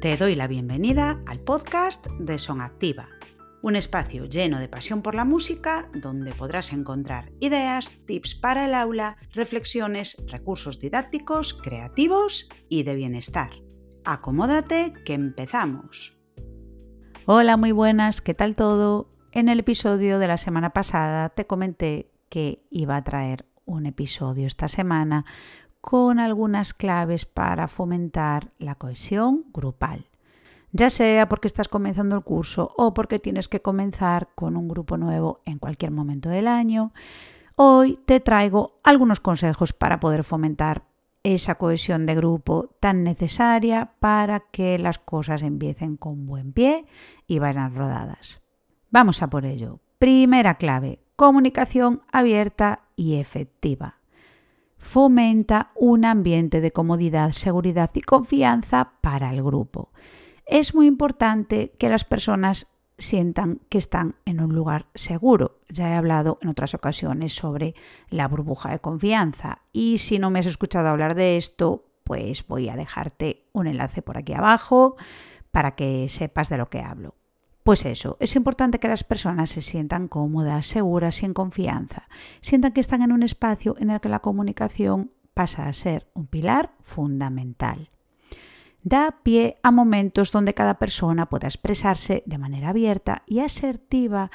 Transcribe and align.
Te 0.00 0.16
doy 0.16 0.34
la 0.34 0.46
bienvenida 0.46 1.22
al 1.26 1.40
podcast 1.40 2.06
de 2.18 2.38
Son 2.38 2.62
Activa, 2.62 3.10
un 3.60 3.76
espacio 3.76 4.24
lleno 4.24 4.58
de 4.58 4.66
pasión 4.66 5.02
por 5.02 5.14
la 5.14 5.26
música 5.26 5.90
donde 5.92 6.32
podrás 6.32 6.72
encontrar 6.72 7.32
ideas, 7.38 8.06
tips 8.06 8.34
para 8.34 8.64
el 8.64 8.72
aula, 8.72 9.18
reflexiones, 9.34 10.16
recursos 10.26 10.80
didácticos, 10.80 11.52
creativos 11.52 12.48
y 12.70 12.84
de 12.84 12.94
bienestar. 12.94 13.50
Acomódate 14.06 14.94
que 15.04 15.12
empezamos. 15.12 16.18
Hola, 17.26 17.58
muy 17.58 17.72
buenas, 17.72 18.22
¿qué 18.22 18.32
tal 18.32 18.56
todo? 18.56 19.12
En 19.32 19.50
el 19.50 19.60
episodio 19.60 20.18
de 20.18 20.28
la 20.28 20.38
semana 20.38 20.70
pasada 20.70 21.28
te 21.28 21.46
comenté 21.46 22.10
que 22.30 22.64
iba 22.70 22.96
a 22.96 23.04
traer 23.04 23.44
un 23.66 23.84
episodio 23.84 24.46
esta 24.46 24.68
semana 24.68 25.26
con 25.80 26.18
algunas 26.18 26.74
claves 26.74 27.24
para 27.24 27.68
fomentar 27.68 28.52
la 28.58 28.74
cohesión 28.74 29.44
grupal. 29.52 30.06
Ya 30.72 30.90
sea 30.90 31.28
porque 31.28 31.48
estás 31.48 31.68
comenzando 31.68 32.16
el 32.16 32.22
curso 32.22 32.72
o 32.76 32.94
porque 32.94 33.18
tienes 33.18 33.48
que 33.48 33.62
comenzar 33.62 34.28
con 34.34 34.56
un 34.56 34.68
grupo 34.68 34.96
nuevo 34.96 35.40
en 35.44 35.58
cualquier 35.58 35.90
momento 35.90 36.28
del 36.28 36.46
año, 36.46 36.92
hoy 37.56 37.98
te 38.06 38.20
traigo 38.20 38.78
algunos 38.84 39.20
consejos 39.20 39.72
para 39.72 39.98
poder 39.98 40.22
fomentar 40.22 40.84
esa 41.22 41.56
cohesión 41.56 42.06
de 42.06 42.14
grupo 42.14 42.76
tan 42.80 43.02
necesaria 43.02 43.92
para 43.98 44.40
que 44.40 44.78
las 44.78 44.98
cosas 44.98 45.42
empiecen 45.42 45.96
con 45.96 46.26
buen 46.26 46.52
pie 46.52 46.86
y 47.26 47.40
vayan 47.40 47.74
rodadas. 47.74 48.40
Vamos 48.90 49.22
a 49.22 49.28
por 49.28 49.44
ello. 49.44 49.80
Primera 49.98 50.54
clave, 50.54 51.02
comunicación 51.16 52.02
abierta 52.10 52.84
y 52.96 53.16
efectiva 53.16 53.99
fomenta 54.80 55.70
un 55.76 56.04
ambiente 56.04 56.60
de 56.60 56.72
comodidad, 56.72 57.32
seguridad 57.32 57.90
y 57.94 58.00
confianza 58.00 58.94
para 59.00 59.32
el 59.32 59.42
grupo. 59.42 59.92
Es 60.46 60.74
muy 60.74 60.86
importante 60.86 61.72
que 61.78 61.88
las 61.88 62.04
personas 62.04 62.66
sientan 62.98 63.60
que 63.68 63.78
están 63.78 64.16
en 64.24 64.40
un 64.40 64.54
lugar 64.54 64.86
seguro. 64.94 65.60
Ya 65.68 65.90
he 65.90 65.94
hablado 65.94 66.38
en 66.42 66.48
otras 66.48 66.74
ocasiones 66.74 67.34
sobre 67.34 67.74
la 68.08 68.26
burbuja 68.26 68.70
de 68.70 68.80
confianza 68.80 69.62
y 69.72 69.98
si 69.98 70.18
no 70.18 70.30
me 70.30 70.40
has 70.40 70.46
escuchado 70.46 70.88
hablar 70.88 71.14
de 71.14 71.36
esto, 71.36 71.84
pues 72.04 72.46
voy 72.46 72.68
a 72.68 72.76
dejarte 72.76 73.48
un 73.52 73.66
enlace 73.66 74.02
por 74.02 74.18
aquí 74.18 74.32
abajo 74.32 74.96
para 75.50 75.76
que 75.76 76.08
sepas 76.08 76.48
de 76.48 76.58
lo 76.58 76.68
que 76.68 76.80
hablo. 76.80 77.14
Pues 77.70 77.86
eso, 77.86 78.16
es 78.18 78.34
importante 78.34 78.80
que 78.80 78.88
las 78.88 79.04
personas 79.04 79.50
se 79.50 79.62
sientan 79.62 80.08
cómodas, 80.08 80.66
seguras 80.66 81.22
y 81.22 81.26
en 81.26 81.34
confianza, 81.34 82.08
sientan 82.40 82.72
que 82.72 82.80
están 82.80 83.00
en 83.02 83.12
un 83.12 83.22
espacio 83.22 83.76
en 83.78 83.90
el 83.90 84.00
que 84.00 84.08
la 84.08 84.18
comunicación 84.18 85.12
pasa 85.34 85.68
a 85.68 85.72
ser 85.72 86.10
un 86.12 86.26
pilar 86.26 86.72
fundamental. 86.82 87.90
Da 88.82 89.20
pie 89.22 89.58
a 89.62 89.70
momentos 89.70 90.32
donde 90.32 90.52
cada 90.52 90.80
persona 90.80 91.28
pueda 91.28 91.46
expresarse 91.46 92.24
de 92.26 92.38
manera 92.38 92.70
abierta 92.70 93.22
y 93.28 93.38
asertiva 93.38 94.32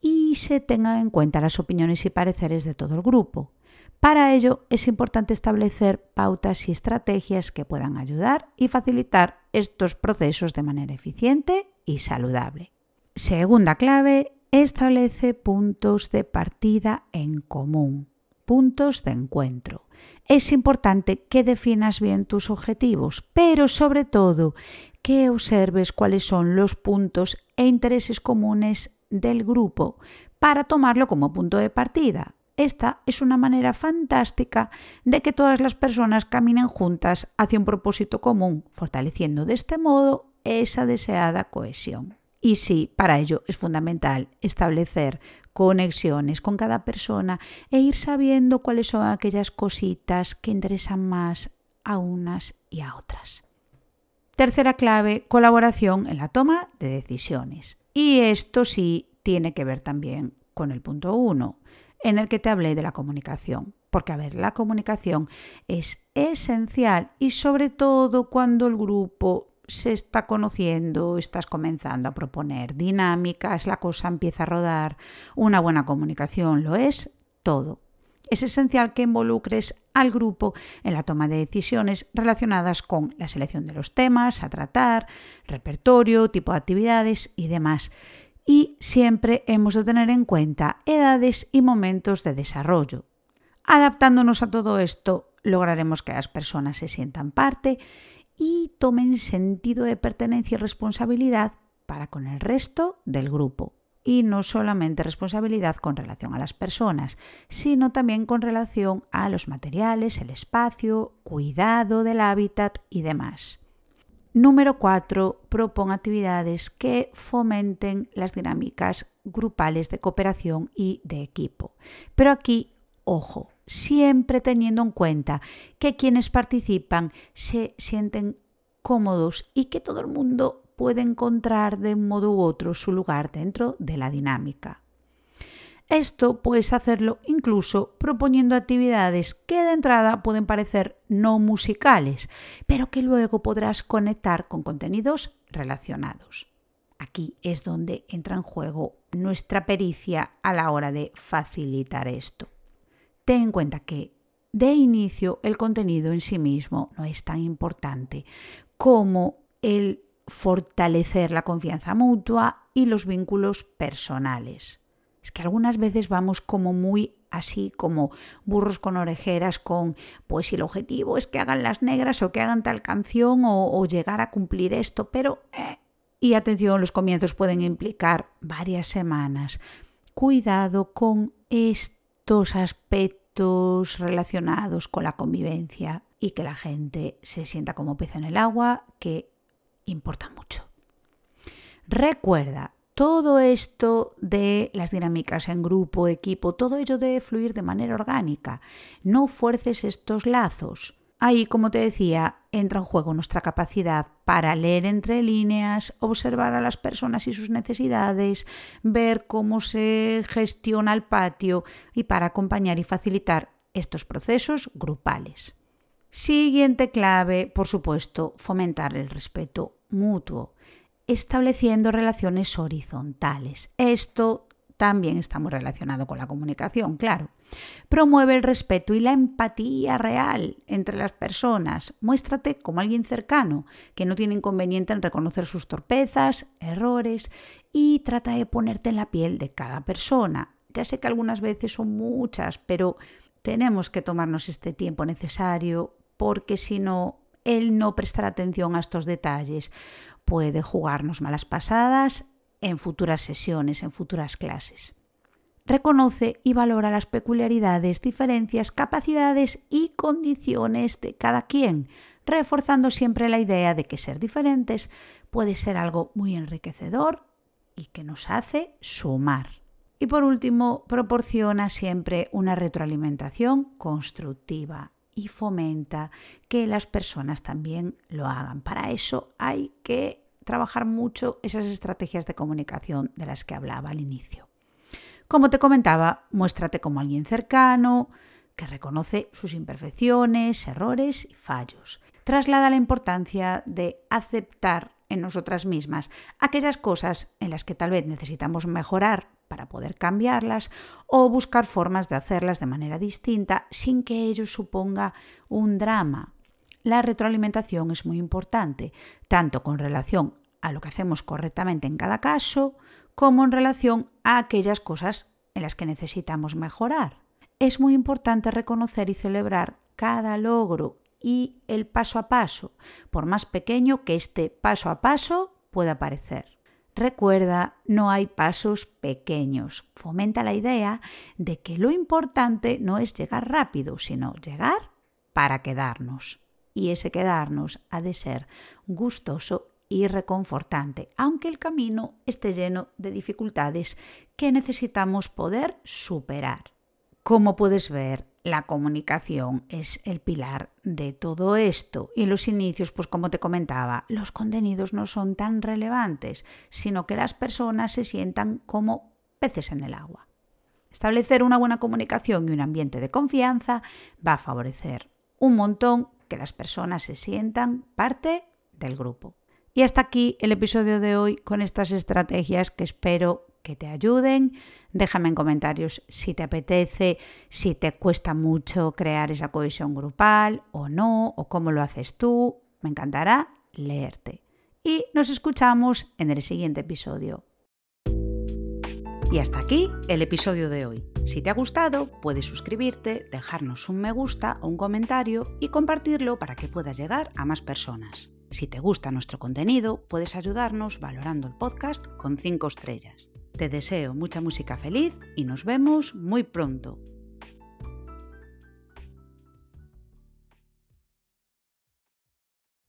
y 0.00 0.36
se 0.36 0.60
tengan 0.60 1.00
en 1.00 1.10
cuenta 1.10 1.40
las 1.40 1.58
opiniones 1.58 2.06
y 2.06 2.10
pareceres 2.10 2.62
de 2.62 2.74
todo 2.74 2.94
el 2.94 3.02
grupo. 3.02 3.50
Para 3.98 4.32
ello 4.32 4.64
es 4.70 4.86
importante 4.86 5.34
establecer 5.34 6.08
pautas 6.14 6.68
y 6.68 6.70
estrategias 6.70 7.50
que 7.50 7.64
puedan 7.64 7.96
ayudar 7.96 8.50
y 8.56 8.68
facilitar 8.68 9.40
estos 9.52 9.96
procesos 9.96 10.52
de 10.52 10.62
manera 10.62 10.94
eficiente 10.94 11.72
y 11.84 11.98
saludable. 11.98 12.75
Segunda 13.18 13.76
clave, 13.76 14.34
establece 14.50 15.32
puntos 15.32 16.10
de 16.10 16.22
partida 16.22 17.04
en 17.12 17.40
común, 17.40 18.10
puntos 18.44 19.04
de 19.04 19.12
encuentro. 19.12 19.86
Es 20.26 20.52
importante 20.52 21.24
que 21.24 21.42
definas 21.42 21.98
bien 22.00 22.26
tus 22.26 22.50
objetivos, 22.50 23.24
pero 23.32 23.68
sobre 23.68 24.04
todo 24.04 24.54
que 25.00 25.30
observes 25.30 25.94
cuáles 25.94 26.24
son 26.26 26.56
los 26.56 26.74
puntos 26.74 27.38
e 27.56 27.64
intereses 27.64 28.20
comunes 28.20 28.98
del 29.08 29.44
grupo 29.44 29.98
para 30.38 30.64
tomarlo 30.64 31.06
como 31.06 31.32
punto 31.32 31.56
de 31.56 31.70
partida. 31.70 32.34
Esta 32.58 33.00
es 33.06 33.22
una 33.22 33.38
manera 33.38 33.72
fantástica 33.72 34.68
de 35.06 35.22
que 35.22 35.32
todas 35.32 35.62
las 35.62 35.74
personas 35.74 36.26
caminen 36.26 36.68
juntas 36.68 37.32
hacia 37.38 37.58
un 37.58 37.64
propósito 37.64 38.20
común, 38.20 38.64
fortaleciendo 38.72 39.46
de 39.46 39.54
este 39.54 39.78
modo 39.78 40.34
esa 40.44 40.84
deseada 40.84 41.44
cohesión. 41.44 42.15
Y 42.40 42.56
sí, 42.56 42.92
para 42.96 43.18
ello 43.18 43.42
es 43.46 43.56
fundamental 43.56 44.28
establecer 44.40 45.20
conexiones 45.52 46.40
con 46.40 46.56
cada 46.56 46.84
persona 46.84 47.40
e 47.70 47.78
ir 47.78 47.96
sabiendo 47.96 48.58
cuáles 48.58 48.88
son 48.88 49.06
aquellas 49.06 49.50
cositas 49.50 50.34
que 50.34 50.50
interesan 50.50 51.08
más 51.08 51.50
a 51.82 51.98
unas 51.98 52.54
y 52.68 52.82
a 52.82 52.94
otras. 52.94 53.42
Tercera 54.36 54.74
clave, 54.74 55.24
colaboración 55.28 56.06
en 56.06 56.18
la 56.18 56.28
toma 56.28 56.68
de 56.78 56.90
decisiones. 56.90 57.78
Y 57.94 58.20
esto 58.20 58.66
sí 58.66 59.08
tiene 59.22 59.54
que 59.54 59.64
ver 59.64 59.80
también 59.80 60.34
con 60.52 60.72
el 60.72 60.82
punto 60.82 61.14
1, 61.14 61.58
en 62.04 62.18
el 62.18 62.28
que 62.28 62.38
te 62.38 62.50
hablé 62.50 62.74
de 62.74 62.82
la 62.82 62.92
comunicación. 62.92 63.72
Porque, 63.88 64.12
a 64.12 64.18
ver, 64.18 64.34
la 64.34 64.52
comunicación 64.52 65.30
es 65.68 66.06
esencial 66.14 67.12
y 67.18 67.30
sobre 67.30 67.70
todo 67.70 68.28
cuando 68.28 68.66
el 68.66 68.76
grupo 68.76 69.55
se 69.68 69.92
está 69.92 70.26
conociendo, 70.26 71.18
estás 71.18 71.46
comenzando 71.46 72.08
a 72.08 72.14
proponer 72.14 72.76
dinámicas, 72.76 73.66
la 73.66 73.78
cosa 73.78 74.08
empieza 74.08 74.44
a 74.44 74.46
rodar, 74.46 74.96
una 75.34 75.60
buena 75.60 75.84
comunicación 75.84 76.62
lo 76.64 76.76
es 76.76 77.10
todo. 77.42 77.80
Es 78.28 78.42
esencial 78.42 78.92
que 78.92 79.02
involucres 79.02 79.86
al 79.94 80.10
grupo 80.10 80.54
en 80.82 80.94
la 80.94 81.04
toma 81.04 81.28
de 81.28 81.36
decisiones 81.36 82.08
relacionadas 82.12 82.82
con 82.82 83.14
la 83.18 83.28
selección 83.28 83.66
de 83.66 83.74
los 83.74 83.94
temas 83.94 84.42
a 84.42 84.50
tratar, 84.50 85.06
repertorio, 85.46 86.30
tipo 86.30 86.52
de 86.52 86.58
actividades 86.58 87.32
y 87.36 87.46
demás. 87.46 87.92
Y 88.44 88.76
siempre 88.80 89.44
hemos 89.46 89.74
de 89.74 89.84
tener 89.84 90.10
en 90.10 90.24
cuenta 90.24 90.78
edades 90.86 91.48
y 91.52 91.62
momentos 91.62 92.24
de 92.24 92.34
desarrollo. 92.34 93.04
Adaptándonos 93.62 94.42
a 94.42 94.50
todo 94.50 94.78
esto, 94.78 95.32
lograremos 95.42 96.02
que 96.02 96.12
las 96.12 96.28
personas 96.28 96.76
se 96.78 96.88
sientan 96.88 97.30
parte 97.30 97.78
y 98.36 98.74
tomen 98.78 99.16
sentido 99.18 99.84
de 99.84 99.96
pertenencia 99.96 100.56
y 100.56 100.58
responsabilidad 100.58 101.52
para 101.86 102.08
con 102.08 102.26
el 102.26 102.40
resto 102.40 103.00
del 103.04 103.30
grupo. 103.30 103.74
Y 104.04 104.22
no 104.22 104.44
solamente 104.44 105.02
responsabilidad 105.02 105.76
con 105.76 105.96
relación 105.96 106.32
a 106.34 106.38
las 106.38 106.52
personas, 106.52 107.18
sino 107.48 107.90
también 107.90 108.24
con 108.24 108.40
relación 108.40 109.04
a 109.10 109.28
los 109.28 109.48
materiales, 109.48 110.20
el 110.20 110.30
espacio, 110.30 111.14
cuidado 111.24 112.04
del 112.04 112.20
hábitat 112.20 112.78
y 112.88 113.02
demás. 113.02 113.66
Número 114.32 114.78
4. 114.78 115.40
Propon 115.48 115.90
actividades 115.90 116.68
que 116.68 117.10
fomenten 117.14 118.10
las 118.12 118.34
dinámicas 118.34 119.06
grupales 119.24 119.88
de 119.88 119.98
cooperación 119.98 120.70
y 120.76 121.00
de 121.04 121.22
equipo. 121.22 121.74
Pero 122.14 122.30
aquí, 122.30 122.74
ojo, 123.04 123.48
siempre 123.66 124.40
teniendo 124.40 124.82
en 124.82 124.90
cuenta 124.90 125.40
que 125.78 125.96
quienes 125.96 126.30
participan 126.30 127.12
se 127.34 127.74
sienten 127.78 128.38
cómodos 128.82 129.50
y 129.54 129.66
que 129.66 129.80
todo 129.80 130.00
el 130.00 130.06
mundo 130.06 130.62
puede 130.76 131.00
encontrar 131.00 131.78
de 131.78 131.94
un 131.94 132.06
modo 132.06 132.32
u 132.32 132.40
otro 132.40 132.74
su 132.74 132.92
lugar 132.92 133.32
dentro 133.32 133.76
de 133.78 133.96
la 133.96 134.10
dinámica. 134.10 134.82
Esto 135.88 136.42
puedes 136.42 136.72
hacerlo 136.72 137.18
incluso 137.26 137.94
proponiendo 137.98 138.56
actividades 138.56 139.34
que 139.34 139.62
de 139.62 139.72
entrada 139.72 140.22
pueden 140.22 140.44
parecer 140.44 141.00
no 141.08 141.38
musicales, 141.38 142.28
pero 142.66 142.90
que 142.90 143.02
luego 143.02 143.42
podrás 143.42 143.82
conectar 143.84 144.48
con 144.48 144.62
contenidos 144.62 145.36
relacionados. 145.48 146.48
Aquí 146.98 147.36
es 147.42 147.62
donde 147.62 148.04
entra 148.08 148.34
en 148.34 148.42
juego 148.42 148.96
nuestra 149.12 149.64
pericia 149.64 150.32
a 150.42 150.52
la 150.52 150.70
hora 150.70 150.90
de 150.90 151.12
facilitar 151.14 152.08
esto 152.08 152.48
ten 153.26 153.42
en 153.42 153.52
cuenta 153.52 153.80
que 153.80 154.14
de 154.52 154.72
inicio 154.72 155.40
el 155.42 155.58
contenido 155.58 156.12
en 156.12 156.22
sí 156.22 156.38
mismo 156.38 156.90
no 156.96 157.04
es 157.04 157.24
tan 157.24 157.40
importante 157.40 158.24
como 158.78 159.44
el 159.60 160.02
fortalecer 160.26 161.30
la 161.30 161.42
confianza 161.42 161.94
mutua 161.94 162.68
y 162.72 162.86
los 162.86 163.04
vínculos 163.04 163.64
personales. 163.64 164.80
Es 165.22 165.32
que 165.32 165.42
algunas 165.42 165.76
veces 165.76 166.08
vamos 166.08 166.40
como 166.40 166.72
muy 166.72 167.16
así 167.30 167.72
como 167.76 168.12
burros 168.44 168.78
con 168.78 168.96
orejeras 168.96 169.58
con 169.58 169.96
pues 170.26 170.52
el 170.52 170.62
objetivo 170.62 171.18
es 171.18 171.26
que 171.26 171.40
hagan 171.40 171.64
las 171.64 171.82
negras 171.82 172.22
o 172.22 172.30
que 172.30 172.40
hagan 172.40 172.62
tal 172.62 172.80
canción 172.80 173.42
o, 173.44 173.84
llegar 173.86 174.20
a 174.20 174.30
cumplir 174.30 174.72
esto, 174.72 175.10
pero 175.10 175.42
eh, 175.52 175.78
y 176.20 176.34
atención, 176.34 176.80
los 176.80 176.92
comienzos 176.92 177.34
pueden 177.34 177.60
implicar 177.60 178.30
varias 178.40 178.86
semanas. 178.86 179.60
Cuidado 180.14 180.92
con 180.94 181.34
esto 182.26 182.56
aspectos 182.56 183.98
relacionados 184.00 184.88
con 184.88 185.04
la 185.04 185.12
convivencia 185.12 186.02
y 186.18 186.32
que 186.32 186.42
la 186.42 186.56
gente 186.56 187.18
se 187.22 187.46
sienta 187.46 187.74
como 187.74 187.96
pez 187.96 188.16
en 188.16 188.24
el 188.24 188.36
agua, 188.36 188.84
que 188.98 189.30
importa 189.84 190.28
mucho. 190.36 190.64
Recuerda, 191.86 192.74
todo 192.94 193.38
esto 193.38 194.16
de 194.20 194.72
las 194.74 194.90
dinámicas 194.90 195.48
en 195.48 195.62
grupo, 195.62 196.08
equipo, 196.08 196.56
todo 196.56 196.78
ello 196.78 196.98
debe 196.98 197.20
fluir 197.20 197.54
de 197.54 197.62
manera 197.62 197.94
orgánica. 197.94 198.60
No 199.04 199.28
fuerces 199.28 199.84
estos 199.84 200.26
lazos. 200.26 200.98
Ahí, 201.20 201.46
como 201.46 201.70
te 201.70 201.78
decía, 201.78 202.38
entra 202.58 202.78
en 202.78 202.84
juego 202.84 203.14
nuestra 203.14 203.40
capacidad 203.40 204.06
para 204.24 204.54
leer 204.54 204.86
entre 204.86 205.22
líneas, 205.22 205.94
observar 206.00 206.54
a 206.54 206.60
las 206.60 206.76
personas 206.76 207.26
y 207.26 207.32
sus 207.32 207.50
necesidades, 207.50 208.46
ver 208.82 209.26
cómo 209.26 209.60
se 209.60 210.24
gestiona 210.28 210.92
el 210.94 211.04
patio 211.04 211.64
y 211.94 212.04
para 212.04 212.26
acompañar 212.26 212.78
y 212.78 212.84
facilitar 212.84 213.50
estos 213.74 214.04
procesos 214.04 214.70
grupales. 214.74 215.56
Siguiente 216.10 216.90
clave, 216.90 217.46
por 217.46 217.68
supuesto, 217.68 218.34
fomentar 218.38 218.96
el 218.96 219.10
respeto 219.10 219.80
mutuo, 219.90 220.54
estableciendo 221.06 221.92
relaciones 221.92 222.58
horizontales. 222.58 223.70
Esto 223.76 224.45
también 224.76 225.16
está 225.16 225.38
muy 225.38 225.50
relacionado 225.50 226.06
con 226.06 226.18
la 226.18 226.26
comunicación, 226.26 226.96
claro. 226.96 227.30
Promueve 227.88 228.36
el 228.36 228.42
respeto 228.42 228.94
y 228.94 229.00
la 229.00 229.12
empatía 229.12 229.96
real 229.96 230.58
entre 230.66 230.98
las 230.98 231.12
personas. 231.12 231.94
Muéstrate 232.00 232.58
como 232.58 232.80
alguien 232.80 233.04
cercano, 233.04 233.64
que 233.94 234.04
no 234.04 234.14
tiene 234.14 234.34
inconveniente 234.34 234.92
en 234.92 235.02
reconocer 235.02 235.46
sus 235.46 235.66
torpezas, 235.66 236.46
errores 236.60 237.30
y 237.72 238.00
trata 238.00 238.32
de 238.32 238.46
ponerte 238.46 238.90
en 238.90 238.96
la 238.96 239.10
piel 239.10 239.38
de 239.38 239.52
cada 239.52 239.84
persona. 239.84 240.56
Ya 240.74 240.84
sé 240.84 241.00
que 241.00 241.06
algunas 241.06 241.40
veces 241.40 241.72
son 241.72 241.96
muchas, 241.96 242.58
pero 242.58 242.96
tenemos 243.40 243.88
que 243.88 244.02
tomarnos 244.02 244.48
este 244.48 244.72
tiempo 244.72 245.06
necesario 245.06 245.96
porque 246.16 246.56
si 246.56 246.78
no, 246.80 247.20
el 247.44 247.78
no 247.78 247.94
prestar 247.94 248.24
atención 248.24 248.76
a 248.76 248.80
estos 248.80 249.06
detalles 249.06 249.70
puede 250.24 250.60
jugarnos 250.60 251.22
malas 251.22 251.44
pasadas 251.44 252.26
en 252.66 252.78
futuras 252.78 253.20
sesiones, 253.20 253.82
en 253.82 253.92
futuras 253.92 254.36
clases. 254.36 254.94
Reconoce 255.64 256.40
y 256.44 256.52
valora 256.52 256.90
las 256.90 257.06
peculiaridades, 257.06 258.00
diferencias, 258.00 258.70
capacidades 258.70 259.60
y 259.70 259.92
condiciones 259.96 261.00
de 261.00 261.14
cada 261.14 261.42
quien, 261.42 261.88
reforzando 262.24 262.90
siempre 262.90 263.28
la 263.28 263.38
idea 263.38 263.74
de 263.74 263.84
que 263.84 263.96
ser 263.96 264.18
diferentes 264.18 264.90
puede 265.30 265.54
ser 265.54 265.76
algo 265.76 266.12
muy 266.14 266.36
enriquecedor 266.36 267.26
y 267.74 267.86
que 267.86 268.04
nos 268.04 268.30
hace 268.30 268.76
sumar. 268.80 269.48
Y 269.98 270.06
por 270.06 270.24
último, 270.24 270.84
proporciona 270.86 271.68
siempre 271.68 272.28
una 272.32 272.54
retroalimentación 272.54 273.64
constructiva 273.78 274.92
y 275.14 275.28
fomenta 275.28 276.10
que 276.48 276.66
las 276.66 276.86
personas 276.86 277.42
también 277.42 277.96
lo 278.08 278.26
hagan. 278.26 278.60
Para 278.60 278.90
eso 278.90 279.34
hay 279.38 279.72
que 279.82 280.25
trabajar 280.46 280.86
mucho 280.86 281.40
esas 281.42 281.66
estrategias 281.66 282.24
de 282.24 282.36
comunicación 282.36 283.12
de 283.16 283.26
las 283.26 283.44
que 283.44 283.54
hablaba 283.54 283.90
al 283.90 284.00
inicio. 284.00 284.48
Como 285.28 285.50
te 285.50 285.58
comentaba, 285.58 286.26
muéstrate 286.30 286.80
como 286.80 287.00
alguien 287.00 287.26
cercano, 287.26 288.10
que 288.54 288.66
reconoce 288.66 289.28
sus 289.32 289.52
imperfecciones, 289.54 290.66
errores 290.68 291.26
y 291.26 291.34
fallos. 291.34 292.00
Traslada 292.22 292.70
la 292.70 292.76
importancia 292.76 293.64
de 293.66 294.00
aceptar 294.08 294.92
en 295.08 295.20
nosotras 295.20 295.66
mismas 295.66 296.10
aquellas 296.38 296.78
cosas 296.78 297.36
en 297.40 297.50
las 297.50 297.64
que 297.64 297.74
tal 297.74 297.90
vez 297.90 298.06
necesitamos 298.06 298.66
mejorar 298.66 299.28
para 299.48 299.68
poder 299.68 299.96
cambiarlas 299.96 300.70
o 301.08 301.28
buscar 301.28 301.66
formas 301.66 302.08
de 302.08 302.14
hacerlas 302.14 302.60
de 302.60 302.66
manera 302.66 302.98
distinta 302.98 303.66
sin 303.70 304.04
que 304.04 304.24
ello 304.24 304.46
suponga 304.46 305.12
un 305.48 305.78
drama 305.78 306.35
la 306.86 307.02
retroalimentación 307.02 307.90
es 307.90 308.06
muy 308.06 308.16
importante, 308.16 308.92
tanto 309.26 309.64
con 309.64 309.80
relación 309.80 310.34
a 310.60 310.70
lo 310.70 310.80
que 310.80 310.86
hacemos 310.86 311.24
correctamente 311.24 311.88
en 311.88 311.96
cada 311.96 312.20
caso, 312.20 312.76
como 313.16 313.42
en 313.42 313.50
relación 313.50 314.08
a 314.22 314.38
aquellas 314.38 314.78
cosas 314.78 315.34
en 315.54 315.62
las 315.62 315.74
que 315.74 315.84
necesitamos 315.84 316.54
mejorar. 316.54 317.18
Es 317.58 317.80
muy 317.80 317.92
importante 317.92 318.52
reconocer 318.52 319.10
y 319.10 319.14
celebrar 319.14 319.80
cada 319.96 320.38
logro 320.38 321.00
y 321.20 321.60
el 321.66 321.88
paso 321.88 322.20
a 322.20 322.28
paso, 322.28 322.76
por 323.10 323.26
más 323.26 323.46
pequeño 323.46 324.04
que 324.04 324.14
este 324.14 324.48
paso 324.48 324.88
a 324.88 325.00
paso 325.00 325.58
pueda 325.72 325.98
parecer. 325.98 326.60
Recuerda, 326.94 327.78
no 327.84 328.12
hay 328.12 328.28
pasos 328.28 328.86
pequeños. 328.86 329.90
Fomenta 329.96 330.44
la 330.44 330.54
idea 330.54 331.00
de 331.36 331.58
que 331.58 331.78
lo 331.78 331.90
importante 331.90 332.78
no 332.80 332.98
es 332.98 333.12
llegar 333.12 333.50
rápido, 333.50 333.98
sino 333.98 334.34
llegar 334.34 334.92
para 335.32 335.62
quedarnos 335.62 336.45
y 336.76 336.90
ese 336.90 337.10
quedarnos 337.10 337.80
ha 337.88 338.02
de 338.02 338.12
ser 338.12 338.46
gustoso 338.86 339.70
y 339.88 340.08
reconfortante, 340.08 341.08
aunque 341.16 341.48
el 341.48 341.58
camino 341.58 342.16
esté 342.26 342.52
lleno 342.52 342.88
de 342.98 343.10
dificultades 343.10 343.96
que 344.36 344.52
necesitamos 344.52 345.30
poder 345.30 345.80
superar. 345.84 346.72
Como 347.22 347.56
puedes 347.56 347.88
ver, 347.88 348.26
la 348.44 348.66
comunicación 348.66 349.64
es 349.70 350.00
el 350.04 350.20
pilar 350.20 350.70
de 350.82 351.14
todo 351.14 351.56
esto 351.56 352.10
y 352.14 352.26
los 352.26 352.46
inicios, 352.46 352.92
pues 352.92 353.08
como 353.08 353.30
te 353.30 353.40
comentaba, 353.40 354.04
los 354.08 354.30
contenidos 354.30 354.92
no 354.92 355.06
son 355.06 355.34
tan 355.34 355.62
relevantes, 355.62 356.44
sino 356.68 357.06
que 357.06 357.16
las 357.16 357.32
personas 357.32 357.92
se 357.92 358.04
sientan 358.04 358.60
como 358.66 359.14
peces 359.38 359.72
en 359.72 359.82
el 359.82 359.94
agua. 359.94 360.28
Establecer 360.90 361.42
una 361.42 361.56
buena 361.56 361.78
comunicación 361.78 362.46
y 362.48 362.52
un 362.52 362.60
ambiente 362.60 363.00
de 363.00 363.10
confianza 363.10 363.82
va 364.24 364.34
a 364.34 364.38
favorecer 364.38 365.08
un 365.38 365.56
montón 365.56 366.08
que 366.28 366.36
las 366.36 366.52
personas 366.52 367.02
se 367.02 367.14
sientan 367.14 367.86
parte 367.94 368.44
del 368.72 368.96
grupo. 368.96 369.36
Y 369.74 369.82
hasta 369.82 370.00
aquí 370.00 370.36
el 370.40 370.52
episodio 370.52 371.00
de 371.00 371.16
hoy 371.16 371.36
con 371.36 371.60
estas 371.60 371.90
estrategias 371.90 372.70
que 372.70 372.84
espero 372.84 373.46
que 373.62 373.76
te 373.76 373.88
ayuden. 373.88 374.52
Déjame 374.92 375.28
en 375.28 375.34
comentarios 375.34 376.02
si 376.08 376.34
te 376.34 376.44
apetece, 376.44 377.18
si 377.48 377.74
te 377.74 377.92
cuesta 377.92 378.32
mucho 378.32 378.92
crear 378.92 379.30
esa 379.30 379.50
cohesión 379.50 379.94
grupal 379.94 380.62
o 380.70 380.88
no, 380.88 381.34
o 381.36 381.48
cómo 381.48 381.72
lo 381.72 381.82
haces 381.82 382.16
tú. 382.16 382.62
Me 382.80 382.90
encantará 382.90 383.48
leerte. 383.72 384.42
Y 384.82 385.06
nos 385.14 385.30
escuchamos 385.30 386.14
en 386.16 386.30
el 386.30 386.42
siguiente 386.42 386.82
episodio. 386.82 387.44
Y 389.30 389.38
hasta 389.38 389.58
aquí 389.58 389.90
el 390.08 390.22
episodio 390.22 390.70
de 390.70 390.86
hoy. 390.86 391.04
Si 391.26 391.42
te 391.42 391.50
ha 391.50 391.54
gustado, 391.54 392.10
puedes 392.20 392.46
suscribirte, 392.46 393.26
dejarnos 393.32 393.88
un 393.88 393.98
me 393.98 394.12
gusta 394.12 394.58
o 394.60 394.68
un 394.68 394.76
comentario 394.76 395.42
y 395.60 395.68
compartirlo 395.68 396.38
para 396.38 396.54
que 396.54 396.68
puedas 396.68 396.96
llegar 396.96 397.32
a 397.36 397.44
más 397.44 397.60
personas. 397.60 398.30
Si 398.50 398.68
te 398.68 398.78
gusta 398.78 399.10
nuestro 399.10 399.38
contenido, 399.38 400.04
puedes 400.08 400.36
ayudarnos 400.36 401.00
valorando 401.00 401.48
el 401.48 401.56
podcast 401.56 402.06
con 402.16 402.38
5 402.38 402.66
estrellas. 402.68 403.30
Te 403.52 403.68
deseo 403.68 404.14
mucha 404.14 404.40
música 404.40 404.76
feliz 404.76 405.18
y 405.34 405.44
nos 405.44 405.64
vemos 405.64 406.14
muy 406.14 406.44
pronto. 406.44 407.00